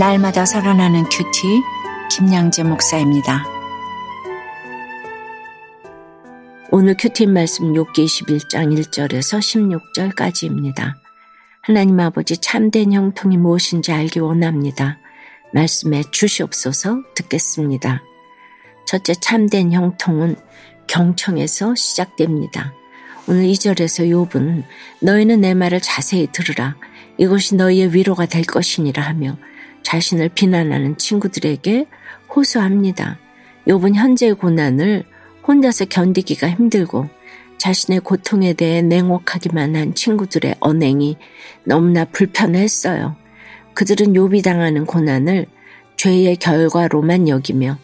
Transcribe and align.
날마다 0.00 0.46
살아나는 0.46 1.04
큐티 1.10 1.62
김양재 2.10 2.62
목사입니다. 2.62 3.44
오늘 6.70 6.96
큐티 6.98 7.26
말씀 7.26 7.74
욥기 7.74 8.06
21장 8.06 8.74
1절에서 8.74 9.82
16절까지입니다. 9.92 10.94
하나님 11.60 12.00
아버지 12.00 12.38
참된 12.38 12.94
형통이 12.94 13.36
무엇인지 13.36 13.92
알기 13.92 14.20
원합니다. 14.20 14.96
말씀에 15.52 16.02
주시옵소서 16.10 17.02
듣겠습니다. 17.14 18.02
첫째 18.86 19.12
참된 19.20 19.70
형통은 19.70 20.36
경청에서 20.86 21.74
시작됩니다. 21.74 22.72
오늘 23.28 23.42
2절에서 23.42 24.08
욥은 24.08 24.64
너희는 25.02 25.42
내 25.42 25.52
말을 25.52 25.82
자세히 25.82 26.26
들으라. 26.32 26.76
이것이 27.18 27.56
너희의 27.56 27.94
위로가 27.94 28.24
될 28.24 28.44
것이니라 28.44 29.02
하며 29.02 29.36
자신을 29.82 30.30
비난하는 30.30 30.96
친구들에게 30.96 31.86
호소합니다. 32.34 33.18
욥은 33.66 33.94
현재의 33.94 34.34
고난을 34.34 35.04
혼자서 35.46 35.86
견디기가 35.86 36.48
힘들고 36.48 37.08
자신의 37.58 38.00
고통에 38.00 38.54
대해 38.54 38.82
냉혹하기만 38.82 39.76
한 39.76 39.94
친구들의 39.94 40.56
언행이 40.60 41.16
너무나 41.64 42.04
불편했어요. 42.04 43.16
그들은 43.74 44.14
욥이 44.14 44.42
당하는 44.42 44.86
고난을 44.86 45.46
죄의 45.96 46.36
결과로만 46.36 47.28
여기며 47.28 47.78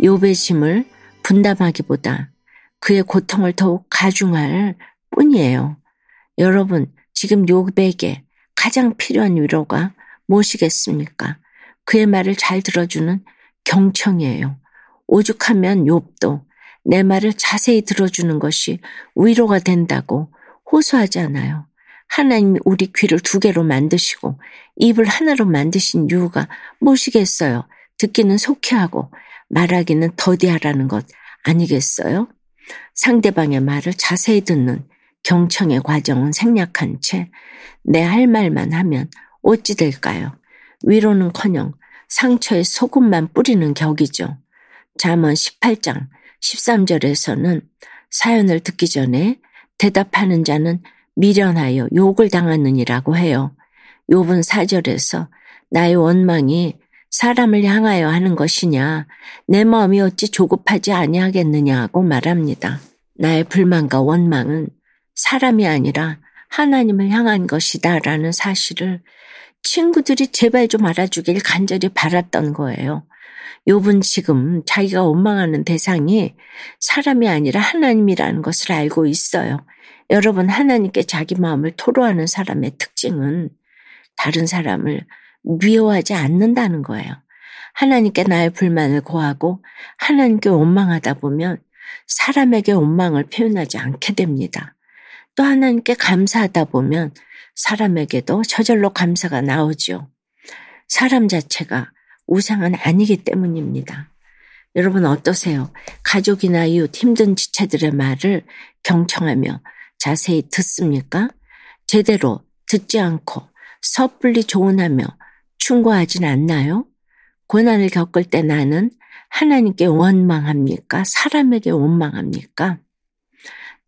욥의 0.00 0.34
짐을 0.34 0.84
분담하기보다 1.22 2.30
그의 2.80 3.02
고통을 3.02 3.54
더욱 3.54 3.86
가중할 3.88 4.76
뿐이에요. 5.10 5.78
여러분, 6.38 6.92
지금 7.14 7.46
욥에게 7.46 8.20
가장 8.54 8.94
필요한 8.96 9.36
위로가 9.36 9.94
무엇이겠습니까? 10.26 11.38
그의 11.84 12.06
말을 12.06 12.36
잘 12.36 12.62
들어주는 12.62 13.24
경청이에요. 13.64 14.56
오죽하면 15.06 15.84
욥도 15.84 16.42
내 16.84 17.02
말을 17.02 17.34
자세히 17.34 17.82
들어주는 17.82 18.38
것이 18.38 18.80
위로가 19.14 19.58
된다고 19.58 20.32
호소하잖아요. 20.70 21.66
하나님이 22.08 22.60
우리 22.64 22.92
귀를 22.94 23.20
두 23.20 23.40
개로 23.40 23.64
만드시고 23.64 24.38
입을 24.76 25.04
하나로 25.06 25.46
만드신 25.46 26.08
이유가 26.10 26.48
무엇이겠어요? 26.80 27.66
듣기는 27.98 28.36
속히 28.38 28.74
하고 28.74 29.10
말하기는 29.48 30.12
더디하라는 30.16 30.88
것 30.88 31.06
아니겠어요? 31.44 32.28
상대방의 32.94 33.60
말을 33.60 33.94
자세히 33.94 34.42
듣는 34.42 34.86
경청의 35.22 35.82
과정은 35.82 36.32
생략한 36.32 37.00
채 37.00 37.30
내 37.86 38.02
할 38.02 38.26
말만 38.26 38.72
하면 38.72 39.10
어찌 39.44 39.76
될까요? 39.76 40.36
위로는커녕 40.84 41.74
상처에 42.08 42.62
소금만 42.62 43.28
뿌리는 43.32 43.74
격이죠. 43.74 44.38
잠언 44.98 45.34
18장 45.34 46.08
13절에서는 46.42 47.62
사연을 48.10 48.60
듣기 48.60 48.88
전에 48.88 49.40
대답하는 49.78 50.44
자는 50.44 50.82
미련하여 51.16 51.88
욕을 51.94 52.30
당하느니라고 52.30 53.16
해요. 53.16 53.54
욥은 54.10 54.44
4절에서 54.44 55.28
나의 55.70 55.96
원망이 55.96 56.78
사람을 57.10 57.64
향하여 57.64 58.08
하는 58.08 58.34
것이냐 58.34 59.06
내 59.46 59.64
마음이 59.64 60.00
어찌 60.00 60.28
조급하지 60.28 60.92
아니하겠느냐고 60.92 62.02
말합니다. 62.02 62.80
나의 63.16 63.44
불만과 63.44 64.00
원망은 64.00 64.68
사람이 65.14 65.66
아니라 65.66 66.18
하나님을 66.56 67.10
향한 67.10 67.48
것이다 67.48 67.98
라는 67.98 68.30
사실을 68.30 69.02
친구들이 69.62 70.28
제발 70.28 70.68
좀 70.68 70.86
알아주길 70.86 71.40
간절히 71.42 71.88
바랐던 71.88 72.52
거예요. 72.52 73.04
욥은 73.66 74.02
지금 74.02 74.62
자기가 74.64 75.02
원망하는 75.02 75.64
대상이 75.64 76.36
사람이 76.78 77.28
아니라 77.28 77.60
하나님이라는 77.60 78.42
것을 78.42 78.70
알고 78.72 79.06
있어요. 79.06 79.66
여러분 80.10 80.48
하나님께 80.48 81.02
자기 81.04 81.34
마음을 81.34 81.72
토로하는 81.72 82.28
사람의 82.28 82.72
특징은 82.78 83.50
다른 84.16 84.46
사람을 84.46 85.06
미워하지 85.42 86.14
않는다는 86.14 86.82
거예요. 86.82 87.14
하나님께 87.72 88.24
나의 88.24 88.50
불만을 88.50 89.00
고하고 89.00 89.64
하나님께 89.98 90.50
원망하다 90.50 91.14
보면 91.14 91.58
사람에게 92.06 92.72
원망을 92.72 93.24
표현하지 93.24 93.78
않게 93.78 94.14
됩니다. 94.14 94.73
또 95.36 95.42
하나님께 95.42 95.94
감사하다 95.94 96.66
보면 96.66 97.12
사람에게도 97.54 98.42
저절로 98.48 98.90
감사가 98.90 99.40
나오죠. 99.40 100.10
사람 100.88 101.28
자체가 101.28 101.90
우상은 102.26 102.74
아니기 102.74 103.18
때문입니다. 103.18 104.10
여러분 104.76 105.04
어떠세요? 105.06 105.72
가족이나 106.02 106.64
이웃 106.66 106.96
힘든 106.96 107.36
지체들의 107.36 107.92
말을 107.92 108.44
경청하며 108.82 109.60
자세히 109.98 110.42
듣습니까? 110.50 111.28
제대로 111.86 112.44
듣지 112.66 112.98
않고 112.98 113.48
섣불리 113.82 114.44
조언하며 114.44 115.04
충고하진 115.58 116.24
않나요? 116.24 116.86
고난을 117.46 117.88
겪을 117.90 118.24
때 118.24 118.42
나는 118.42 118.90
하나님께 119.28 119.86
원망합니까? 119.86 121.04
사람에게 121.06 121.70
원망합니까? 121.70 122.78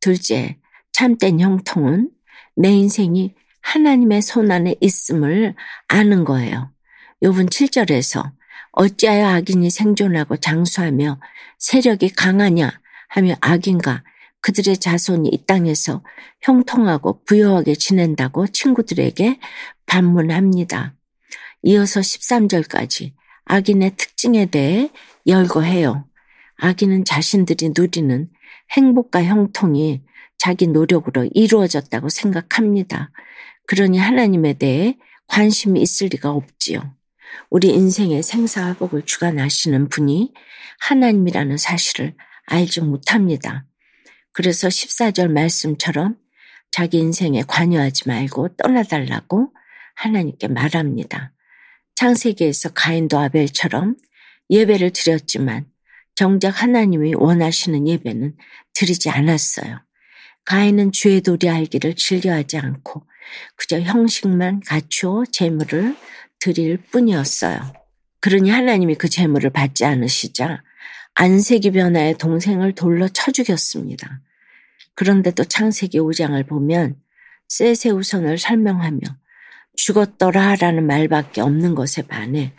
둘째, 0.00 0.58
참된 0.96 1.40
형통은 1.40 2.08
내 2.56 2.70
인생이 2.70 3.34
하나님의 3.60 4.22
손 4.22 4.50
안에 4.50 4.76
있음을 4.80 5.54
아는 5.88 6.24
거예요. 6.24 6.72
요분 7.22 7.50
7절에서 7.50 8.32
어찌하여 8.72 9.26
악인이 9.26 9.68
생존하고 9.68 10.38
장수하며 10.38 11.20
세력이 11.58 12.14
강하냐 12.14 12.80
하며 13.10 13.34
악인과 13.42 14.04
그들의 14.40 14.78
자손이 14.78 15.28
이 15.28 15.44
땅에서 15.44 16.02
형통하고 16.40 17.24
부유하게 17.24 17.74
지낸다고 17.74 18.46
친구들에게 18.46 19.38
반문합니다. 19.84 20.94
이어서 21.64 22.00
13절까지 22.00 23.12
악인의 23.44 23.96
특징에 23.98 24.46
대해 24.46 24.90
열거해요. 25.26 26.06
악인은 26.56 27.04
자신들이 27.04 27.72
누리는 27.76 28.30
행복과 28.70 29.24
형통이 29.24 30.00
자기 30.38 30.66
노력으로 30.66 31.28
이루어졌다고 31.32 32.08
생각합니다. 32.08 33.10
그러니 33.66 33.98
하나님에 33.98 34.54
대해 34.54 34.96
관심이 35.26 35.80
있을 35.80 36.08
리가 36.08 36.30
없지요. 36.30 36.94
우리 37.50 37.68
인생의 37.68 38.22
생사화복을 38.22 39.02
주관하시는 39.02 39.88
분이 39.88 40.32
하나님이라는 40.80 41.56
사실을 41.56 42.14
알지 42.46 42.82
못합니다. 42.82 43.66
그래서 44.32 44.68
14절 44.68 45.28
말씀처럼 45.28 46.16
자기 46.70 46.98
인생에 46.98 47.42
관여하지 47.46 48.08
말고 48.08 48.56
떠나달라고 48.56 49.52
하나님께 49.94 50.48
말합니다. 50.48 51.32
창세기에서 51.94 52.70
가인도 52.74 53.18
아벨처럼 53.18 53.96
예배를 54.50 54.90
드렸지만 54.90 55.66
정작 56.14 56.62
하나님이 56.62 57.14
원하시는 57.14 57.88
예배는 57.88 58.36
드리지 58.74 59.10
않았어요. 59.10 59.85
가인은 60.46 60.92
주의 60.92 61.20
도리 61.20 61.48
알기를 61.48 61.94
즐겨하지 61.94 62.58
않고 62.58 63.02
그저 63.56 63.80
형식만 63.80 64.60
갖추어 64.60 65.24
재물을 65.30 65.96
드릴 66.38 66.78
뿐이었어요. 66.78 67.72
그러니 68.20 68.50
하나님이 68.50 68.94
그 68.94 69.08
재물을 69.08 69.50
받지 69.50 69.84
않으시자 69.84 70.62
안색이 71.14 71.72
변화의 71.72 72.18
동생을 72.18 72.74
돌로 72.74 73.08
쳐 73.08 73.30
죽였습니다. 73.32 74.20
그런데도 74.94 75.44
창세기 75.44 75.98
5장을 75.98 76.46
보면 76.46 76.96
세세우선을 77.48 78.38
설명하며 78.38 79.00
죽었더라 79.76 80.56
라는 80.56 80.86
말밖에 80.86 81.40
없는 81.40 81.74
것에 81.74 82.02
반해 82.02 82.54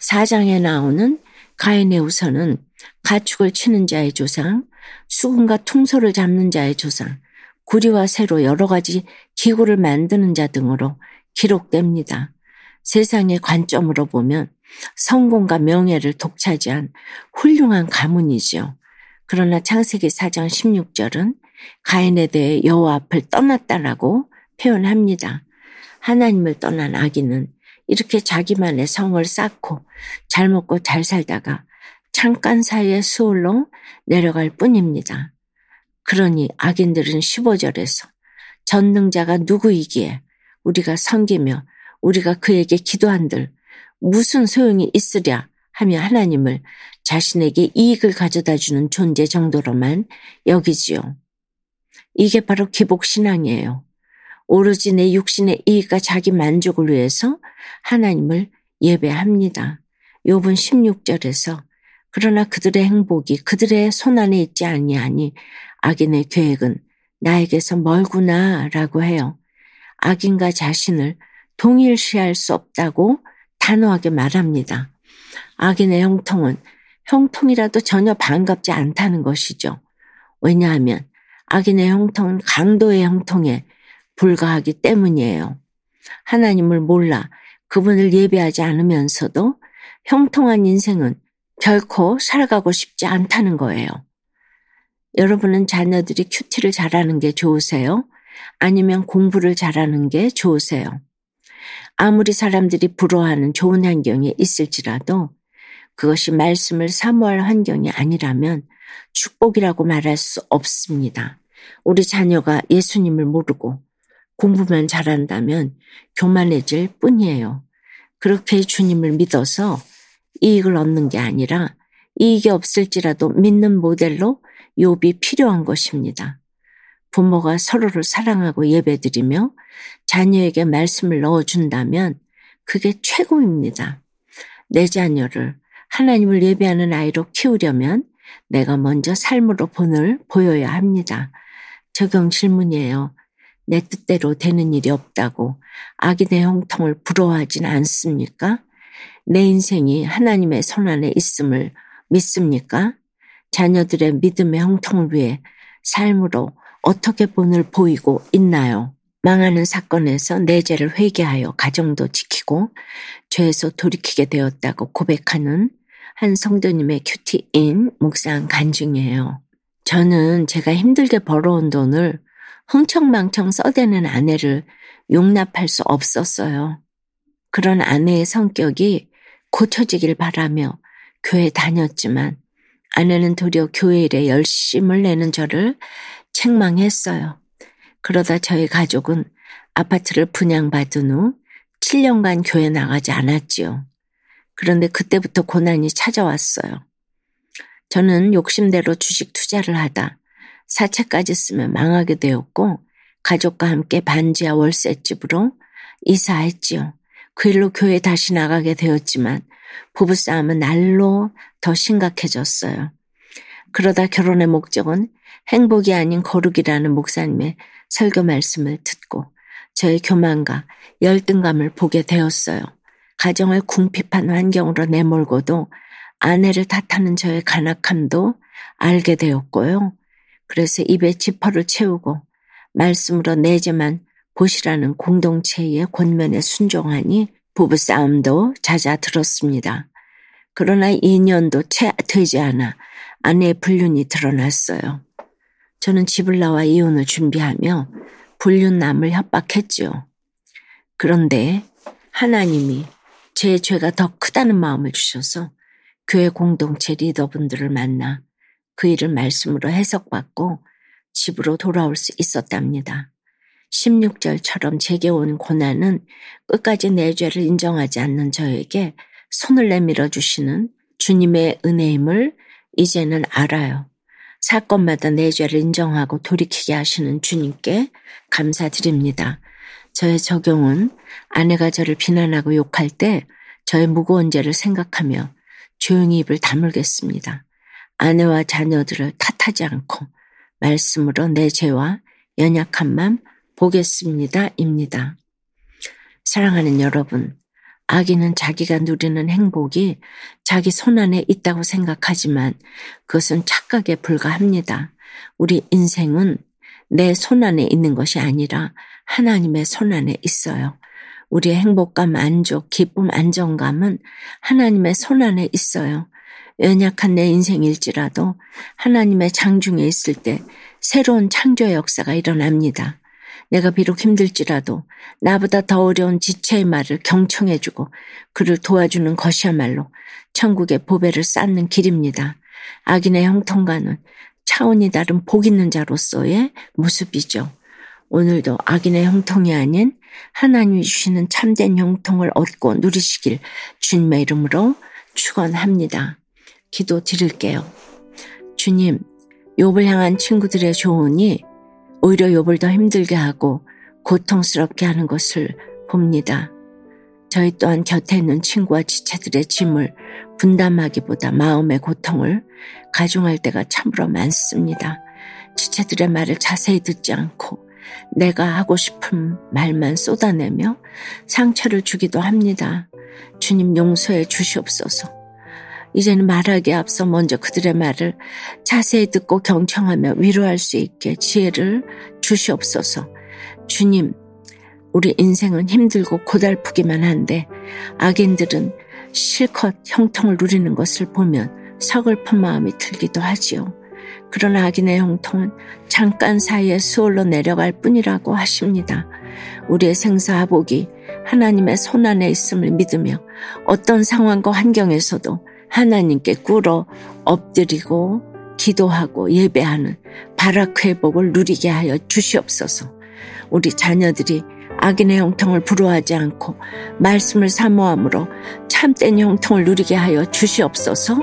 4장에 0.00 0.60
나오는 0.60 1.18
가인의 1.58 2.00
우선은 2.00 2.58
가축을 3.02 3.52
치는 3.52 3.86
자의 3.86 4.12
조상, 4.12 4.64
수군과 5.08 5.58
퉁소를 5.58 6.12
잡는 6.12 6.50
자의 6.50 6.74
조상, 6.74 7.18
구리와 7.66 8.06
새로 8.06 8.42
여러 8.42 8.66
가지 8.66 9.04
기구를 9.34 9.76
만드는 9.76 10.34
자 10.34 10.46
등으로 10.46 10.96
기록됩니다. 11.34 12.32
세상의 12.82 13.38
관점으로 13.40 14.06
보면 14.06 14.50
성공과 14.96 15.58
명예를 15.58 16.14
독차지한 16.14 16.92
훌륭한 17.34 17.86
가문이지요. 17.86 18.76
그러나 19.26 19.60
창세기 19.60 20.06
4장 20.06 20.46
16절은 20.46 21.34
가인에 21.82 22.28
대해 22.28 22.62
여호와 22.64 22.94
앞을 22.94 23.22
떠났다라고 23.30 24.30
표현합니다. 24.56 25.42
하나님을 26.00 26.60
떠난 26.60 26.94
아기는 26.94 27.48
이렇게 27.88 28.20
자기만의 28.20 28.86
성을 28.86 29.22
쌓고 29.24 29.84
잘 30.28 30.48
먹고 30.48 30.78
잘 30.80 31.02
살다가 31.02 31.64
잠깐 32.12 32.62
사이에 32.62 33.02
수월로 33.02 33.66
내려갈 34.06 34.50
뿐입니다. 34.50 35.32
그러니 36.06 36.48
악인들은 36.56 37.18
15절에서 37.18 38.08
전능자가 38.64 39.38
누구이기에 39.38 40.22
우리가 40.64 40.96
섬기며 40.96 41.64
우리가 42.00 42.34
그에게 42.34 42.76
기도한들 42.76 43.52
무슨 44.00 44.46
소용이 44.46 44.90
있으랴 44.92 45.48
하며 45.72 45.98
하나님을 46.00 46.62
자신에게 47.02 47.70
이익을 47.74 48.12
가져다 48.12 48.56
주는 48.56 48.88
존재 48.90 49.26
정도로만 49.26 50.06
여기지요. 50.46 51.16
이게 52.14 52.40
바로 52.40 52.70
기복신앙이에요. 52.70 53.84
오로지 54.46 54.92
내 54.92 55.12
육신의 55.12 55.62
이익과 55.66 55.98
자기 55.98 56.30
만족을 56.30 56.88
위해서 56.88 57.38
하나님을 57.82 58.50
예배합니다. 58.80 59.80
요번 60.26 60.54
16절에서 60.54 61.62
그러나 62.10 62.44
그들의 62.44 62.82
행복이 62.82 63.38
그들의 63.38 63.92
손안에 63.92 64.40
있지 64.40 64.64
아니하니 64.64 65.34
악인의 65.86 66.24
계획은 66.24 66.78
나에게서 67.20 67.76
멀구나 67.76 68.68
라고 68.72 69.04
해요. 69.04 69.38
악인과 69.98 70.50
자신을 70.50 71.16
동일시할 71.56 72.34
수 72.34 72.54
없다고 72.54 73.20
단호하게 73.60 74.10
말합니다. 74.10 74.90
악인의 75.56 76.02
형통은 76.02 76.56
형통이라도 77.04 77.80
전혀 77.80 78.14
반갑지 78.14 78.72
않다는 78.72 79.22
것이죠. 79.22 79.78
왜냐하면 80.40 81.06
악인의 81.46 81.88
형통은 81.88 82.40
강도의 82.44 83.04
형통에 83.04 83.64
불과하기 84.16 84.80
때문이에요. 84.82 85.56
하나님을 86.24 86.80
몰라 86.80 87.30
그분을 87.68 88.12
예배하지 88.12 88.62
않으면서도 88.62 89.54
형통한 90.04 90.66
인생은 90.66 91.20
결코 91.62 92.18
살아가고 92.18 92.72
싶지 92.72 93.06
않다는 93.06 93.56
거예요. 93.56 94.05
여러분은 95.16 95.66
자녀들이 95.66 96.28
큐티를 96.30 96.72
잘하는 96.72 97.20
게 97.20 97.32
좋으세요? 97.32 98.04
아니면 98.58 99.06
공부를 99.06 99.54
잘하는 99.54 100.08
게 100.08 100.28
좋으세요? 100.28 101.00
아무리 101.96 102.32
사람들이 102.32 102.88
부러워하는 102.96 103.54
좋은 103.54 103.84
환경에 103.84 104.34
있을지라도 104.36 105.30
그것이 105.94 106.32
말씀을 106.32 106.90
사모할 106.90 107.40
환경이 107.40 107.90
아니라면 107.90 108.62
축복이라고 109.12 109.84
말할 109.84 110.18
수 110.18 110.42
없습니다. 110.50 111.38
우리 111.82 112.04
자녀가 112.04 112.60
예수님을 112.68 113.24
모르고 113.24 113.80
공부만 114.36 114.86
잘한다면 114.86 115.74
교만해질 116.16 116.88
뿐이에요. 117.00 117.62
그렇게 118.18 118.60
주님을 118.60 119.12
믿어서 119.12 119.80
이익을 120.42 120.76
얻는 120.76 121.08
게 121.08 121.18
아니라 121.18 121.74
이익이 122.16 122.50
없을지라도 122.50 123.30
믿는 123.30 123.78
모델로 123.78 124.40
욥이 124.78 125.18
필요한 125.20 125.64
것입니다. 125.64 126.38
부모가 127.10 127.58
서로를 127.58 128.04
사랑하고 128.04 128.66
예배드리며 128.68 129.52
자녀에게 130.06 130.64
말씀을 130.64 131.20
넣어준다면 131.20 132.18
그게 132.64 132.94
최고입니다. 133.00 134.02
내 134.68 134.86
자녀를 134.86 135.56
하나님을 135.88 136.42
예배하는 136.42 136.92
아이로 136.92 137.26
키우려면 137.32 138.04
내가 138.48 138.76
먼저 138.76 139.14
삶으로 139.14 139.68
본을 139.68 140.20
보여야 140.28 140.72
합니다. 140.72 141.30
적용 141.92 142.28
질문이에요. 142.28 143.14
내 143.66 143.80
뜻대로 143.80 144.34
되는 144.34 144.74
일이 144.74 144.90
없다고 144.90 145.60
악인의 145.96 146.42
형통을 146.42 147.00
부러워하진 147.02 147.64
않습니까? 147.64 148.60
내 149.24 149.42
인생이 149.44 150.04
하나님의 150.04 150.62
손안에 150.62 151.12
있음을 151.16 151.72
믿습니까? 152.08 152.94
자녀들의 153.50 154.14
믿음의 154.14 154.60
형통을 154.60 155.12
위해 155.12 155.40
삶으로 155.82 156.52
어떻게 156.82 157.26
본을 157.26 157.64
보이고 157.70 158.22
있나요? 158.32 158.94
망하는 159.22 159.64
사건에서 159.64 160.38
내 160.38 160.62
죄를 160.62 160.96
회개하여 160.98 161.52
가정도 161.52 162.06
지키고 162.06 162.70
죄에서 163.28 163.70
돌이키게 163.70 164.26
되었다고 164.26 164.92
고백하는 164.92 165.70
한 166.14 166.36
성도님의 166.36 167.02
큐티인 167.04 167.90
묵상 167.98 168.46
간증이에요. 168.48 169.40
저는 169.84 170.46
제가 170.46 170.74
힘들게 170.74 171.18
벌어온 171.18 171.70
돈을 171.70 172.20
흥청망청 172.68 173.50
써대는 173.50 174.06
아내를 174.06 174.64
용납할 175.10 175.68
수 175.68 175.82
없었어요. 175.84 176.80
그런 177.50 177.80
아내의 177.80 178.24
성격이 178.24 179.08
고쳐지길 179.50 180.14
바라며 180.14 180.78
교회 181.22 181.50
다녔지만 181.50 182.36
아내는 182.94 183.34
도리어 183.36 183.68
교회 183.72 184.04
일에 184.04 184.28
열심을 184.28 185.02
내는 185.02 185.32
저를 185.32 185.76
책망했어요. 186.32 187.38
그러다 188.00 188.38
저희 188.38 188.66
가족은 188.66 189.24
아파트를 189.74 190.26
분양받은 190.26 191.10
후 191.10 191.34
7년간 191.80 192.42
교회 192.46 192.70
나가지 192.70 193.12
않았지요. 193.12 193.84
그런데 194.54 194.88
그때부터 194.88 195.42
고난이 195.42 195.88
찾아왔어요. 195.90 196.84
저는 197.88 198.34
욕심대로 198.34 198.94
주식 198.94 199.32
투자를 199.32 199.76
하다 199.76 200.18
사채까지 200.66 201.34
쓰면 201.34 201.72
망하게 201.72 202.16
되었고 202.16 202.80
가족과 203.22 203.68
함께 203.68 204.00
반지하 204.00 204.54
월세집으로 204.54 205.52
이사했지요. 206.02 206.94
그 207.34 207.50
일로 207.50 207.70
교회 207.70 207.98
다시 207.98 208.32
나가게 208.32 208.74
되었지만 208.74 209.42
부부싸움은 209.94 210.58
날로 210.58 211.30
더 211.60 211.74
심각해졌어요. 211.74 212.92
그러다 213.72 214.06
결혼의 214.06 214.46
목적은 214.46 215.08
행복이 215.48 215.94
아닌 215.94 216.22
거룩이라는 216.22 216.90
목사님의 216.92 217.56
설교 217.88 218.22
말씀을 218.22 218.78
듣고 218.82 219.26
저의 219.74 220.00
교만과 220.00 220.64
열등감을 221.02 221.70
보게 221.70 222.02
되었어요. 222.02 222.60
가정을 223.18 223.62
궁핍한 223.62 224.30
환경으로 224.30 224.86
내몰고도 224.86 225.68
아내를 226.18 226.64
탓하는 226.64 227.16
저의 227.16 227.42
간악함도 227.42 228.34
알게 228.78 229.16
되었고요. 229.16 229.92
그래서 230.46 230.82
입에 230.86 231.12
지퍼를 231.12 231.64
채우고 231.64 232.22
말씀으로 232.72 233.34
내재만 233.34 234.00
보시라는 234.34 234.94
공동체의 234.94 235.86
권면에 235.92 236.40
순종하니 236.40 237.28
부부싸움도 237.56 238.54
잦아들었습니다. 238.62 239.88
그러나 240.54 240.92
2년도 240.92 241.66
채 241.68 241.92
되지 242.06 242.38
않아 242.38 242.76
아내의 243.22 243.54
불륜이 243.54 244.04
드러났어요. 244.04 245.00
저는 245.80 246.06
집을 246.06 246.38
나와 246.38 246.62
이혼을 246.64 247.04
준비하며 247.06 247.88
불륜남을 248.38 249.10
협박했지요. 249.10 250.06
그런데 250.96 251.64
하나님이 252.12 252.86
제 253.34 253.58
죄가 253.58 253.90
더 253.90 254.12
크다는 254.18 254.56
마음을 254.56 254.92
주셔서 254.92 255.50
교회 256.06 256.28
공동체 256.28 256.94
리더분들을 256.94 257.68
만나 257.70 258.22
그 258.76 258.86
일을 258.86 259.08
말씀으로 259.08 259.70
해석받고 259.70 260.62
집으로 261.12 261.56
돌아올 261.56 261.96
수 261.96 262.12
있었답니다. 262.18 263.10
16절처럼 263.84 264.80
제게 264.80 265.08
온 265.08 265.38
고난은 265.38 266.04
끝까지 266.46 266.90
내 266.90 267.12
죄를 267.14 267.42
인정하지 267.42 268.00
않는 268.00 268.32
저에게 268.32 268.94
손을 269.30 269.68
내밀어 269.68 270.08
주시는 270.08 270.68
주님의 270.98 271.60
은혜임을 271.64 272.34
이제는 272.76 273.24
알아요. 273.30 273.88
사건마다 274.40 275.10
내 275.10 275.30
죄를 275.30 275.58
인정하고 275.60 276.18
돌이키게 276.22 276.72
하시는 276.72 277.20
주님께 277.20 277.90
감사드립니다. 278.30 279.40
저의 279.92 280.18
적용은 280.18 280.90
아내가 281.28 281.70
저를 281.70 281.94
비난하고 281.94 282.54
욕할 282.54 282.88
때 282.88 283.26
저의 283.64 283.86
무거운 283.86 284.30
죄를 284.30 284.52
생각하며 284.52 285.34
조용히 285.78 286.18
입을 286.18 286.38
다물겠습니다. 286.38 287.44
아내와 287.98 288.44
자녀들을 288.44 289.12
탓하지 289.18 289.64
않고 289.64 290.06
말씀으로 290.60 291.28
내 291.28 291.48
죄와 291.48 292.00
연약함만 292.38 293.20
보겠습니다. 293.56 294.50
입니다. 294.56 295.16
사랑하는 296.24 296.80
여러분, 296.80 297.36
아기는 297.86 298.34
자기가 298.34 298.80
누리는 298.80 299.28
행복이 299.28 299.98
자기 300.44 300.70
손안에 300.70 301.24
있다고 301.28 301.62
생각하지만 301.62 302.54
그것은 303.06 303.44
착각에 303.44 303.96
불과합니다. 303.96 304.92
우리 305.38 305.62
인생은 305.70 306.38
내 306.88 307.14
손안에 307.14 307.66
있는 307.70 307.94
것이 307.94 308.18
아니라 308.18 308.72
하나님의 309.06 309.64
손안에 309.64 310.16
있어요. 310.22 310.76
우리의 311.30 311.56
행복감, 311.56 312.12
만족, 312.12 312.70
기쁨, 312.70 313.08
안정감은 313.10 313.98
하나님의 314.40 314.94
손안에 314.94 315.48
있어요. 315.52 316.08
연약한 316.60 317.14
내 317.14 317.26
인생일지라도 317.26 318.36
하나님의 318.76 319.30
장중에 319.32 319.84
있을 319.86 320.14
때 320.14 320.42
새로운 320.80 321.28
창조의 321.28 321.74
역사가 321.74 322.14
일어납니다. 322.14 322.98
내가 323.50 323.70
비록 323.70 324.00
힘들지라도 324.00 324.84
나보다 325.20 325.60
더 325.60 325.82
어려운 325.82 326.20
지체의 326.20 326.64
말을 326.64 327.00
경청해주고 327.04 327.88
그를 328.32 328.56
도와주는 328.58 329.16
것이야말로 329.16 329.90
천국의 330.32 330.80
보배를 330.86 331.22
쌓는 331.24 331.68
길입니다. 331.68 332.36
악인의 332.84 333.24
형통과는 333.24 333.98
차원이 334.44 334.90
다른 334.90 335.24
복 335.24 335.46
있는 335.46 335.70
자로서의 335.70 336.52
모습이죠. 336.74 337.50
오늘도 338.08 338.58
악인의 338.64 339.04
형통이 339.04 339.54
아닌 339.54 339.96
하나님이 340.32 340.82
주시는 340.82 341.28
참된 341.28 341.78
형통을 341.78 342.30
얻고 342.34 342.74
누리시길 342.74 343.40
주님의 343.80 344.22
이름으로 344.22 344.76
축원합니다. 345.14 346.18
기도 346.70 347.02
드릴게요. 347.02 347.64
주님, 348.56 349.00
욥을 349.58 349.84
향한 349.84 350.18
친구들의 350.18 350.72
조언이 350.74 351.42
오히려 352.02 352.26
욥을 352.28 352.60
더 352.60 352.70
힘들게 352.70 353.14
하고 353.14 353.62
고통스럽게 354.04 354.86
하는 354.86 355.06
것을 355.06 355.56
봅니다. 355.90 356.50
저희 357.28 357.52
또한 357.58 357.84
곁에 357.84 358.16
있는 358.16 358.40
친구와 358.40 358.82
지체들의 358.82 359.46
짐을 359.46 359.94
분담하기보다 360.38 361.32
마음의 361.32 361.80
고통을 361.80 362.44
가중할 362.92 363.38
때가 363.38 363.64
참으로 363.64 364.08
많습니다. 364.08 365.00
지체들의 365.56 366.08
말을 366.08 366.36
자세히 366.36 366.80
듣지 366.80 367.12
않고 367.12 367.66
내가 368.14 368.44
하고 368.44 368.76
싶은 368.76 369.36
말만 369.52 369.96
쏟아내며 369.96 370.76
상처를 371.26 371.82
주기도 371.82 372.20
합니다. 372.20 372.88
주님 373.40 373.76
용서해 373.76 374.26
주시옵소서. 374.26 375.15
이제는 375.96 376.26
말하기에 376.26 376.74
앞서 376.74 377.06
먼저 377.06 377.38
그들의 377.38 377.72
말을 377.72 378.14
자세히 378.64 379.06
듣고 379.06 379.38
경청하며 379.38 380.16
위로할 380.18 380.58
수 380.58 380.76
있게 380.76 381.16
지혜를 381.16 381.84
주시옵소서. 382.20 383.08
주님, 383.66 384.12
우리 384.92 385.14
인생은 385.16 385.70
힘들고 385.70 386.24
고달프기만 386.24 387.02
한데 387.02 387.46
악인들은 387.98 388.72
실컷 389.12 389.74
형통을 389.86 390.36
누리는 390.38 390.74
것을 390.74 391.12
보면 391.12 391.50
서글픈 391.80 392.40
마음이 392.40 392.76
들기도 392.76 393.22
하지요. 393.22 393.74
그러나 394.30 394.66
악인의 394.66 394.98
형통은 394.98 395.50
잠깐 395.88 396.38
사이에 396.38 396.78
수월로 396.78 397.24
내려갈 397.24 397.72
뿐이라고 397.72 398.34
하십니다. 398.34 399.08
우리의 399.70 399.94
생사하복이 399.94 400.88
하나님의 401.24 401.78
손 401.78 402.04
안에 402.04 402.28
있음을 402.28 402.70
믿으며 402.72 403.18
어떤 403.66 404.04
상황과 404.04 404.50
환경에서도 404.50 405.55
하나님께 405.68 406.34
꿇어 406.42 406.86
엎드리고 407.24 408.22
기도하고 408.56 409.30
예배하는 409.30 409.96
바라크의 410.36 411.00
복을 411.00 411.32
누리게 411.32 411.68
하여 411.68 411.98
주시옵소서. 412.08 412.90
우리 413.50 413.70
자녀들이 413.70 414.42
악인의 414.78 415.18
형통을 415.18 415.60
부러워하지 415.60 416.14
않고 416.14 416.56
말씀을 416.98 417.48
사모함으로 417.48 418.28
참된 418.68 419.18
형통을 419.18 419.64
누리게 419.64 419.94
하여 419.94 420.24
주시옵소서 420.24 421.18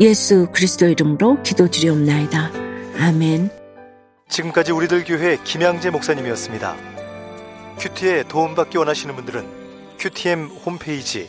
예수 0.00 0.48
그리스도 0.52 0.86
이름으로 0.88 1.42
기도드리옵나이다. 1.42 2.50
아멘. 2.98 3.50
지금까지 4.28 4.72
우리들 4.72 5.04
교회 5.04 5.36
김양재 5.44 5.90
목사님이었습니다. 5.90 6.76
큐티에 7.78 8.24
도움받기 8.24 8.78
원하시는 8.78 9.14
분들은 9.14 9.44
큐티엠 9.98 10.46
홈페이지 10.64 11.28